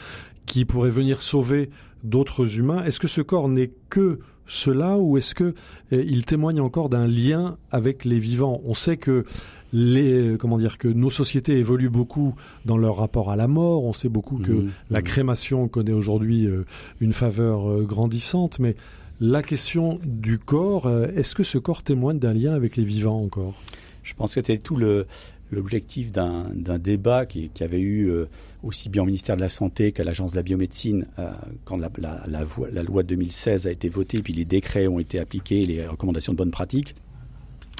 [0.46, 1.70] qui pourrait venir sauver
[2.04, 2.84] d'autres humains.
[2.84, 5.54] Est-ce que ce corps n'est que cela ou est-ce que
[5.92, 8.60] euh, il témoigne encore d'un lien avec les vivants?
[8.64, 9.24] On sait que
[9.72, 12.34] les comment dire que nos sociétés évoluent beaucoup
[12.64, 13.84] dans leur rapport à la mort.
[13.84, 14.70] On sait beaucoup que Mhm.
[14.90, 15.04] la Mhm.
[15.04, 16.64] crémation connaît aujourd'hui euh,
[17.00, 18.74] une faveur euh, grandissante, mais
[19.20, 23.20] la question du corps, euh, est-ce que ce corps témoigne d'un lien avec les vivants
[23.20, 23.60] encore?
[24.04, 25.06] Je pense que c'est tout le
[25.50, 28.26] l'objectif d'un d'un débat qui, qui avait eu euh,
[28.62, 31.30] aussi bien au ministère de la Santé qu'à l'Agence de la biomédecine euh,
[31.64, 34.86] quand la, la, la, vo- la loi de 2016 a été votée, puis les décrets
[34.88, 36.94] ont été appliqués, les recommandations de bonne pratique.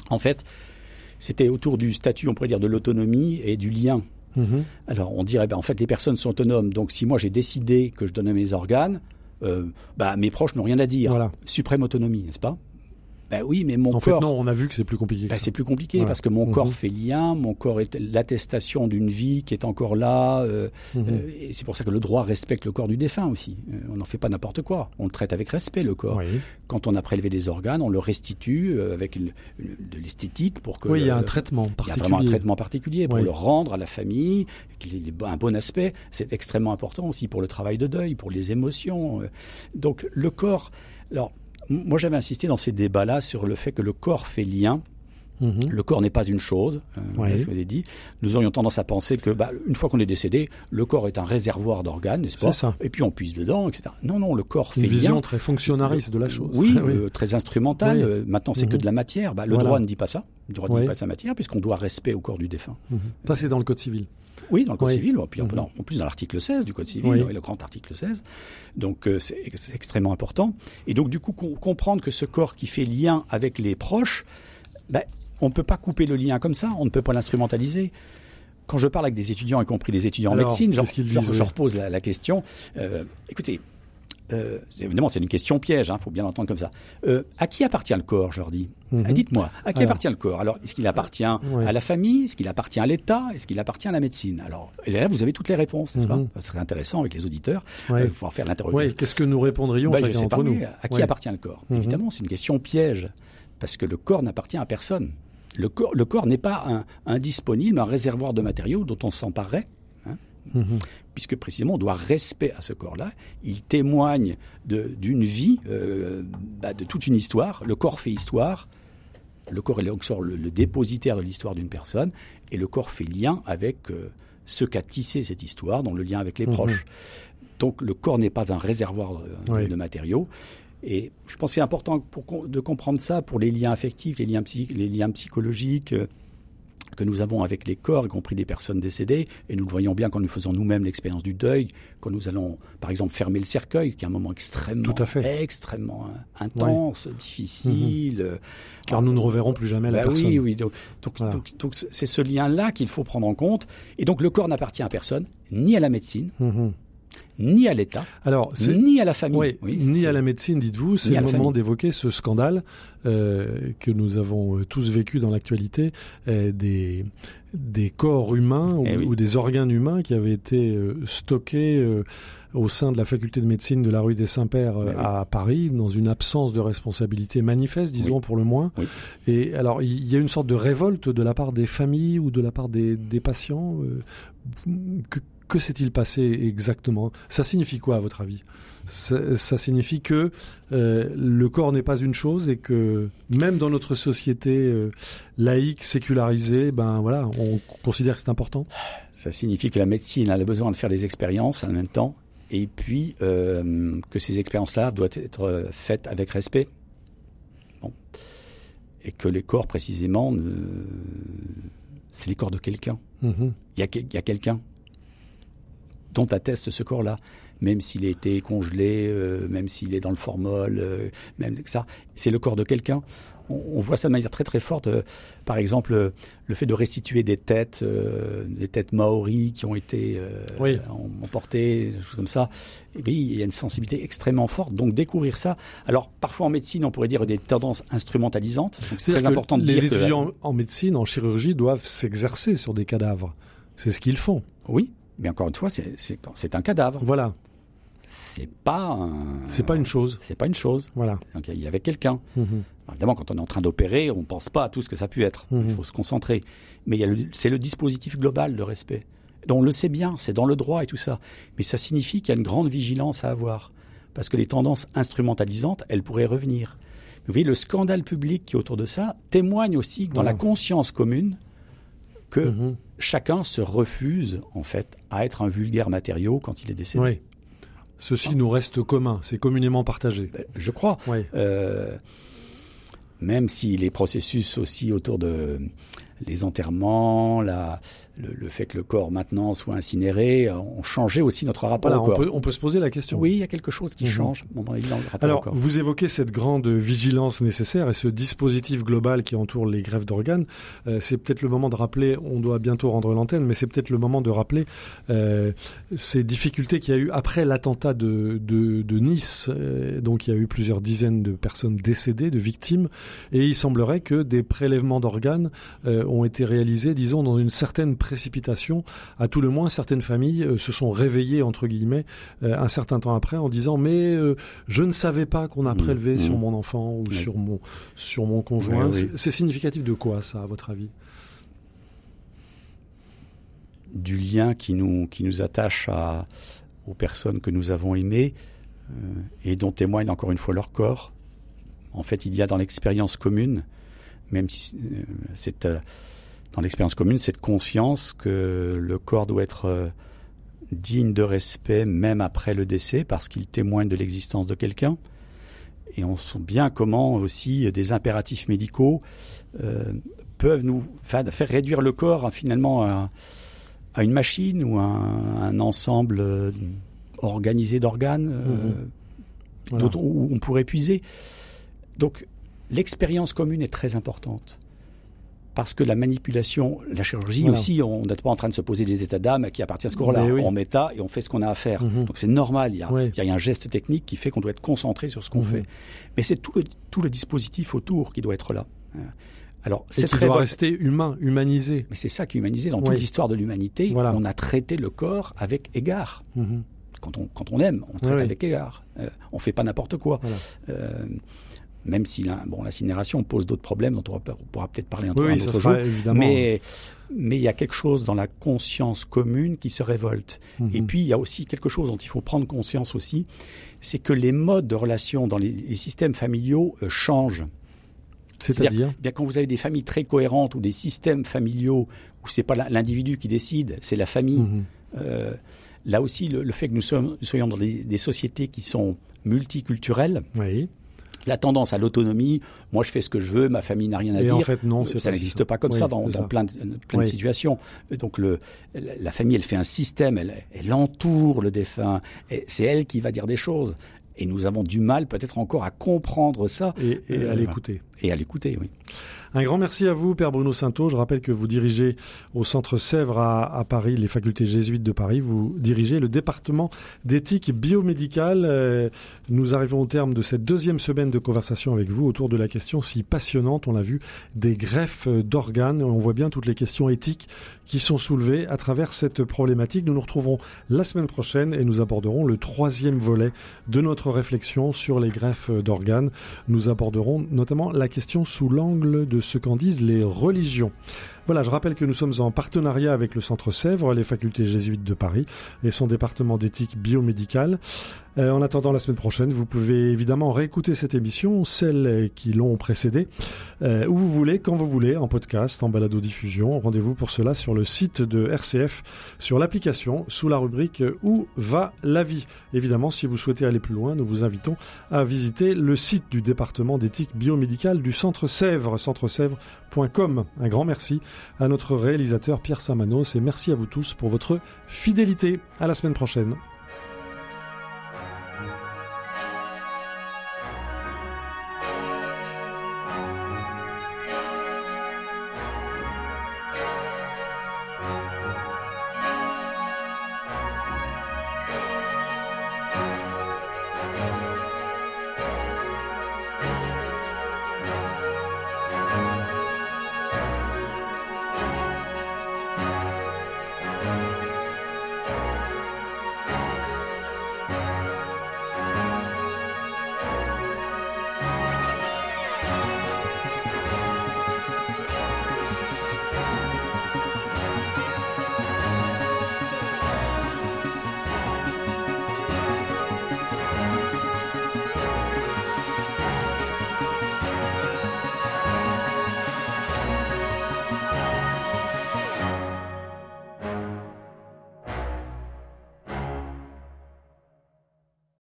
[0.09, 0.43] En fait,
[1.19, 4.01] c'était autour du statut, on pourrait dire, de l'autonomie et du lien.
[4.35, 4.63] Mhm.
[4.87, 6.71] Alors on dirait, ben, en fait, les personnes sont autonomes.
[6.73, 9.01] Donc si moi j'ai décidé que je donnais mes organes,
[9.43, 9.65] euh,
[9.97, 11.11] bah, mes proches n'ont rien à dire.
[11.11, 11.31] Voilà.
[11.45, 12.57] Suprême autonomie, n'est-ce pas?
[13.29, 14.03] Ben oui, mais mon En corps.
[14.03, 15.27] fait, non, on a vu que c'est plus compliqué.
[15.27, 16.05] Ben, c'est plus compliqué Ouais.
[16.05, 16.51] parce que mon Mhm.
[16.51, 21.05] corps fait lien, mon corps est l'attestation d'une vie qui est encore là, euh, Mhm.
[21.09, 23.57] euh, et c'est pour ça que le droit respecte le corps du défunt aussi.
[23.71, 26.17] Euh, on n'en fait pas n'importe quoi, on le traite avec respect le corps.
[26.17, 26.39] Oui.
[26.67, 30.59] Quand on a prélevé des organes, on le restitue euh, avec une- une- de l'esthétique
[30.59, 32.01] pour que Oui, il y a un traitement il y a particulier.
[32.01, 33.23] vraiment un traitement particulier pour Oui.
[33.25, 34.45] le rendre à la famille,
[34.79, 35.93] qu'il ait un bon aspect.
[36.11, 39.21] C'est extrêmement important aussi pour le travail de deuil, pour les émotions.
[39.21, 39.27] euh.
[39.75, 40.71] Donc le corps.
[41.11, 41.31] Alors
[41.69, 44.81] moi j'avais insisté dans ces débats-là sur le fait que le corps fait lien.
[45.41, 45.69] Mhm.
[45.69, 47.85] Le corps n'est pas une chose, euh, ce que vous avez dit.
[48.21, 51.17] Nous aurions tendance à penser que, bah, une fois qu'on est décédé, le corps est
[51.17, 52.51] un réservoir d'organes, n'est-ce pas?
[52.51, 52.75] Ça.
[52.81, 53.83] Et puis on puise dedans, etc.
[54.03, 55.21] Non, non, le corps fait Une vision lien.
[55.21, 56.49] très fonctionnariste de la chose.
[56.55, 56.91] Oui, Oui.
[56.93, 57.99] euh, très instrumentale.
[57.99, 58.03] Oui.
[58.03, 58.81] Euh, maintenant, c'est que Mhm.
[58.81, 59.33] de la matière.
[59.33, 59.63] Bah, le Voilà.
[59.69, 60.25] droit ne dit pas ça.
[60.49, 60.81] Le droit ne Oui.
[60.81, 62.75] dit pas sa matière, puisqu'on doit respect au corps du défunt.
[62.91, 62.99] Mhm.
[63.25, 64.07] Ça, c'est dans le code civil.
[64.51, 64.95] Oui, dans le Code Oui.
[64.95, 65.59] civil, puis en, Mhm.
[65.59, 67.33] en plus dans l'article 16 du Code civil, Oui.
[67.33, 68.23] le grand article 16.
[68.75, 69.37] Donc euh, c'est
[69.73, 70.53] extrêmement important.
[70.87, 74.25] Et donc du coup, com- comprendre que ce corps qui fait lien avec les proches,
[74.89, 75.03] ben,
[75.41, 77.91] on ne peut pas couper le lien comme ça, on ne peut pas l'instrumentaliser.
[78.67, 81.39] Quand je parle avec des étudiants, y compris des étudiants Alors, en médecine, je oui.
[81.41, 82.43] repose la, la question.
[82.77, 83.59] euh, écoutez,
[84.33, 86.71] euh, évidemment, c'est une question piège, il faut bien l'entendre comme ça.
[87.07, 89.03] Euh, à qui appartient le corps, je leur dis Mhm.
[89.07, 89.91] Ah, Dites-moi, à qui Alors.
[89.91, 91.65] appartient le corps Alors, est-ce qu'il appartient Ouais.
[91.67, 94.71] à la famille Est-ce qu'il appartient à l'État Est-ce qu'il appartient à la médecine Alors,
[94.85, 96.27] et là, vous avez toutes les réponses, n'est-ce Mhm.
[96.29, 98.03] pas Ce serait intéressant avec les auditeurs Ouais.
[98.03, 98.95] euh, pouvoir faire l'interrogation.
[98.97, 101.03] Qu'est-ce que nous répondrions Ben, je sais pas, nous à qui Ouais.
[101.03, 101.77] appartient le corps Mhm.
[101.77, 103.07] Évidemment, c'est une question piège,
[103.59, 105.11] parce que le corps n'appartient à personne.
[105.57, 109.11] Le corps, le corps n'est pas un, un disponible, un réservoir de matériaux dont on
[109.11, 109.65] s'emparerait,
[110.53, 110.79] Mhm.
[111.13, 113.11] puisque précisément on doit respect à ce corps-là.
[113.43, 116.23] Il témoigne d'une vie, euh,
[116.61, 117.63] bah, de toute une histoire.
[117.65, 118.67] Le corps fait histoire.
[119.51, 122.11] Le corps est le, le dépositaire de l'histoire d'une personne,
[122.51, 124.11] et le corps fait lien avec euh,
[124.45, 126.53] ce qu'a tissé cette histoire, dans le lien avec les Mhm.
[126.53, 126.85] proches.
[127.59, 129.67] Donc le corps n'est pas un réservoir euh, de, Oui.
[129.67, 130.27] de matériaux.
[130.83, 134.25] Et je pense que c'est important pour, de comprendre ça pour les liens affectifs, les
[134.25, 135.93] liens, psy- les liens psychologiques
[136.99, 139.25] que nous avons avec les corps, y compris des personnes décédées.
[139.47, 141.69] Et nous le voyons bien quand nous faisons nous-mêmes l'expérience du deuil,
[142.01, 145.05] quand nous allons, par exemple, fermer le cercueil, qui est un moment extrêmement, Tout à
[145.05, 145.41] fait.
[145.41, 146.07] extrêmement
[146.41, 148.21] intense, difficile.
[148.21, 148.37] euh,
[148.85, 150.27] Car nous ne reverrons plus jamais la bah personne.
[150.27, 150.55] Oui, oui.
[150.55, 151.33] Donc, donc, Voilà.
[151.33, 153.65] donc- donc c'est ce lien-là qu'il faut prendre en compte.
[153.97, 156.73] Et donc le corps n'appartient à personne, ni à la médecine, Mhm.
[157.39, 159.39] Ni à l'État, Alors, ni à la famille.
[159.39, 160.97] Oui, Oui, ni à la médecine, dites-vous.
[160.97, 162.63] C'est le moment d'évoquer ce scandale
[163.05, 165.91] euh, que nous avons euh, tous vécu dans l'actualité,
[166.27, 167.05] euh, des,
[167.53, 169.05] des corps humains ou, Eh oui.
[169.05, 171.81] ou des organes humains qui avaient été euh, stockés
[172.53, 175.69] au sein de la faculté de médecine de la rue des Saints-Pères Eh à Paris,
[175.69, 178.71] dans une absence de responsabilité manifeste, disons pour le moins.
[179.27, 182.31] Et alors, il y a une sorte de révolte de la part des familles ou
[182.31, 183.77] de la part des, des patients.
[185.09, 187.11] que que s'est-il passé exactement?
[187.27, 188.43] Ça signifie quoi, à votre avis?
[188.85, 190.31] Ça, ça signifie que
[190.71, 194.91] euh, le corps n'est pas une chose et que même dans notre société euh,
[195.37, 198.65] laïque, sécularisée, ben voilà, on considère que c'est important?
[199.11, 202.15] Ça signifie que la médecine a le besoin de faire des expériences en même temps,
[202.49, 206.67] et puis euh, que ces expériences-là doivent être faites avec respect.
[207.81, 207.91] Bon.
[209.03, 210.85] Et que les corps, précisément, ne...
[212.11, 212.97] c'est les corps de quelqu'un.
[213.77, 214.61] Y a, quel- il y a quelqu'un
[216.13, 217.17] dont atteste ce corps-là,
[217.61, 221.69] même s'il a été congelé, euh, même s'il est dans le formol, euh, même que
[221.69, 223.01] ça, c'est le corps de quelqu'un.
[223.49, 224.87] On, on voit ça de manière très très forte.
[224.87, 225.01] euh,
[225.43, 226.11] par exemple, euh,
[226.45, 230.75] le fait de restituer des têtes, euh, des têtes maoris qui ont été euh, Oui.
[230.75, 232.49] em- emportées, des choses comme ça.
[232.95, 234.73] Et bien, il y a une sensibilité extrêmement forte.
[234.75, 235.57] Donc découvrir ça.
[235.87, 238.79] Alors parfois en médecine, on pourrait dire des tendances instrumentalisantes.
[238.99, 242.73] C'est très important de les dire que- étudiants en médecine, en chirurgie, doivent s'exercer sur
[242.75, 243.35] des cadavres.
[243.75, 244.43] C'est ce qu'ils font.
[244.67, 246.99] Oui, mais encore une fois, c'est- un cadavre.
[247.03, 247.33] Voilà.
[248.07, 249.11] C'est pas un...
[249.47, 250.17] C'est pas une chose.
[250.21, 250.89] C'est pas une chose.
[250.95, 251.19] Voilà.
[251.35, 252.19] Donc il y avait quelqu'un.
[252.35, 252.63] Mhm.
[252.89, 254.95] Évidemment, quand on est en train d'opérer, on ne pense pas à tout ce que
[254.95, 255.45] ça a pu être.
[255.51, 255.65] Mhm.
[255.69, 256.43] Il faut se concentrer.
[256.87, 256.99] Mais
[257.33, 259.05] c'est le dispositif global de respect.
[259.47, 261.19] Donc on le sait bien, c'est dans le droit et tout ça.
[261.57, 263.71] Mais ça signifie qu'il y a une grande vigilance à avoir.
[264.15, 266.77] Parce que les tendances instrumentalisantes, elles pourraient revenir.
[267.27, 270.31] Vous voyez, le scandale public qui est autour de ça témoigne aussi que dans Voilà.
[270.31, 271.37] la conscience commune,
[272.31, 272.75] que Mhm.
[272.99, 277.03] Chacun se refuse, en fait, à être un vulgaire matériau quand il est décédé.
[277.03, 277.19] Oui.
[277.97, 280.29] Ceci nous reste commun, c'est communément partagé.
[280.31, 280.97] Ben, Je crois.
[281.07, 281.25] Oui.
[281.33, 281.97] Euh,
[283.19, 285.59] même si les processus aussi autour de
[286.25, 287.81] les enterrements, la,
[288.19, 292.01] le, le, fait que le corps maintenant soit incinéré ont changé aussi notre rapport voilà,
[292.01, 292.19] au corps.
[292.19, 293.17] On peut, on peut, se poser la question.
[293.19, 294.07] Oui, il y a quelque chose qui mmh.
[294.07, 294.79] change dans le
[295.09, 295.55] rapport Alors, au corps.
[295.55, 300.45] vous évoquez cette grande vigilance nécessaire et ce dispositif global qui entoure les greffes d'organes.
[300.87, 303.89] Euh, c'est peut-être le moment de rappeler, on doit bientôt rendre l'antenne, mais c'est peut-être
[303.89, 304.65] le moment de rappeler
[305.09, 305.51] euh,
[305.95, 309.49] ces difficultés qu'il y a eu après l'attentat de, de, de, Nice.
[309.49, 312.89] Euh, donc, il y a eu plusieurs dizaines de personnes décédées, de victimes,
[313.31, 315.49] et il semblerait que des prélèvements d'organes
[315.85, 318.83] euh, ont été réalisés, disons, dans une certaine précipitation.
[319.19, 322.05] À tout le moins, certaines familles euh, se sont réveillées, entre guillemets,
[322.43, 324.35] euh, un certain temps après, en disant mais euh,
[324.67, 326.17] je ne savais pas qu'on a Mmh, prélevé mmh.
[326.17, 327.15] sur mon enfant ou Oui.
[327.15, 327.59] sur mon
[327.95, 328.85] sur mon conjoint.
[328.87, 329.09] Oui, oui.
[329.11, 330.89] C'est- C'est significatif de quoi, ça, à votre avis?
[333.93, 336.27] Du lien qui nous, qui nous attache à,
[336.87, 338.33] aux personnes que nous avons aimées
[338.91, 338.93] euh,
[339.43, 341.11] et dont témoigne encore une fois leur corps.
[341.93, 343.63] En fait, il y a dans l'expérience commune,
[344.31, 345.79] même si euh, c'est euh,
[346.53, 349.87] dans l'expérience commune, cette conscience que le corps doit être euh,
[350.71, 354.97] digne de respect même après le décès parce qu'il témoigne de l'existence de quelqu'un.
[355.97, 359.01] Et on sent bien comment aussi des impératifs médicaux
[359.61, 359.93] euh,
[360.37, 363.09] peuvent nous fa- faire réduire le corps hein, finalement à,
[363.95, 366.51] à une machine ou à un, un ensemble euh,
[367.17, 368.71] organisé d'organes euh.
[369.71, 369.87] Voilà.
[369.87, 371.01] dont on, où on pourrait puiser.
[371.97, 372.25] Donc
[372.71, 374.59] l'expérience commune est très importante.
[375.59, 377.57] Parce que la manipulation, la chirurgie Voilà.
[377.59, 379.93] aussi, on n'est pas en train de se poser des états d'âme qui appartiennent à
[379.93, 380.23] ce corps-là.
[380.23, 380.41] Mais oui.
[380.45, 381.83] On méta et on fait ce qu'on a à faire.
[381.83, 382.05] Mhm.
[382.05, 383.11] Donc c'est normal, il y, a, Oui.
[383.17, 385.39] il y a un geste technique qui fait qu'on doit être concentré sur ce qu'on
[385.41, 385.45] Mhm.
[385.51, 385.63] fait.
[386.17, 388.65] Mais c'est tout le, tout le dispositif autour qui doit être là.
[388.95, 388.99] Euh,
[389.65, 391.85] Alors, c'est qui doit rester humain, humanisé.
[391.89, 392.69] mais c'est ça qui est humanisé.
[392.69, 392.85] Dans Oui.
[392.85, 394.13] toute l'histoire de l'humanité, Voilà.
[394.15, 396.23] on a traité le corps avec égard.
[396.37, 396.63] Mhm.
[397.01, 398.85] Quand on, quand on aime, on traite avec égard.
[398.99, 400.19] Euh, on fait pas n'importe quoi.
[400.21, 400.37] Voilà.
[400.69, 401.05] Euh,
[401.85, 405.09] même si la, bon, l'incinération pose d'autres problèmes dont on, va- on pourra peut-être parler
[405.09, 405.75] un, Oui, oui, autre jour.
[405.75, 406.19] évidemment.
[406.19, 406.61] Mais
[407.11, 410.39] mais il y a quelque chose dans la conscience commune qui se révolte.
[410.59, 410.69] Mhm.
[410.75, 413.25] Et puis il y a aussi quelque chose dont il faut prendre conscience aussi,
[413.81, 417.45] c'est que les modes de relation dans les, les systèmes familiaux euh, changent.
[418.41, 421.87] C'est-à-dire Bien quand vous avez des familles très cohérentes ou des systèmes familiaux
[422.23, 424.41] où c'est pas l'individu qui décide, c'est la famille.
[424.41, 424.63] Mhm.
[424.97, 425.33] Euh,
[425.85, 428.61] là aussi, le, le fait que nous sommes- nous soyons dans des, des sociétés qui
[428.61, 430.69] sont multiculturelles, Oui.
[431.27, 434.15] La tendance à l'autonomie, moi je fais ce que je veux, ma famille n'a rien
[434.15, 434.35] à Et dire.
[434.37, 436.27] en fait, non, ça n'existe pas comme Oui, ça dans, c'est dans ça.
[436.27, 436.51] plein de,
[436.87, 437.05] plein de Oui.
[437.05, 437.57] situations.
[437.91, 438.39] Donc le,
[438.73, 442.01] la famille, elle fait un système, elle, elle entoure le défunt,
[442.47, 443.75] c'est elle qui va dire des choses.
[444.21, 447.81] Et nous avons du mal peut-être encore à comprendre ça Et, et Euh, à l'écouter.
[448.01, 448.69] Et à l'écouter, oui.
[449.35, 450.89] Un grand merci à vous, Père Bruno Sainteau.
[450.89, 451.95] Je rappelle que vous dirigez
[452.33, 455.19] au Centre Sèvres à, Paris, les facultés jésuites de Paris.
[455.19, 456.71] Vous dirigez le département
[457.05, 458.43] d'éthique biomédicale.
[458.43, 458.89] Euh,
[459.29, 462.47] nous arrivons au terme de cette deuxième semaine de conversation avec vous autour de la
[462.47, 463.99] question si passionnante, on l'a vu,
[464.33, 465.83] des greffes d'organes.
[465.83, 467.27] On voit bien toutes les questions éthiques
[467.67, 469.85] qui sont soulevées à travers cette problématique.
[469.85, 470.39] Nous nous retrouverons
[470.71, 473.31] la semaine prochaine et nous aborderons le troisième volet
[473.67, 476.09] de notre réflexion sur les greffes d'organes.
[476.47, 480.71] Nous aborderons notamment la question sous l'angle de ce qu'en disent les religions.
[481.25, 484.83] Voilà, je rappelle que nous sommes en partenariat avec le Centre Sèvres, les facultés jésuites
[484.83, 485.25] de Paris
[485.63, 487.59] et son département d'éthique biomédicale.
[488.17, 492.57] Euh, en attendant la semaine prochaine, vous pouvez évidemment réécouter cette émission, celles qui l'ont
[492.57, 493.07] précédée,
[493.61, 496.59] euh, où vous voulez, quand vous voulez, en podcast, en balado-diffusion.
[496.59, 498.81] Rendez-vous pour cela sur le site de RCF,
[499.19, 502.25] sur l'application, sous la rubrique Où va la vie?
[502.53, 504.57] Évidemment, si vous souhaitez aller plus loin, nous vous invitons
[504.91, 510.25] à visiter le site du département d'éthique biomédicale du Centre Sèvres, centresèvres.com.
[510.39, 511.01] Un grand merci
[511.39, 515.39] à notre réalisateur Pierre Samanos et merci à vous tous pour votre fidélité.
[515.59, 516.35] À la semaine prochaine.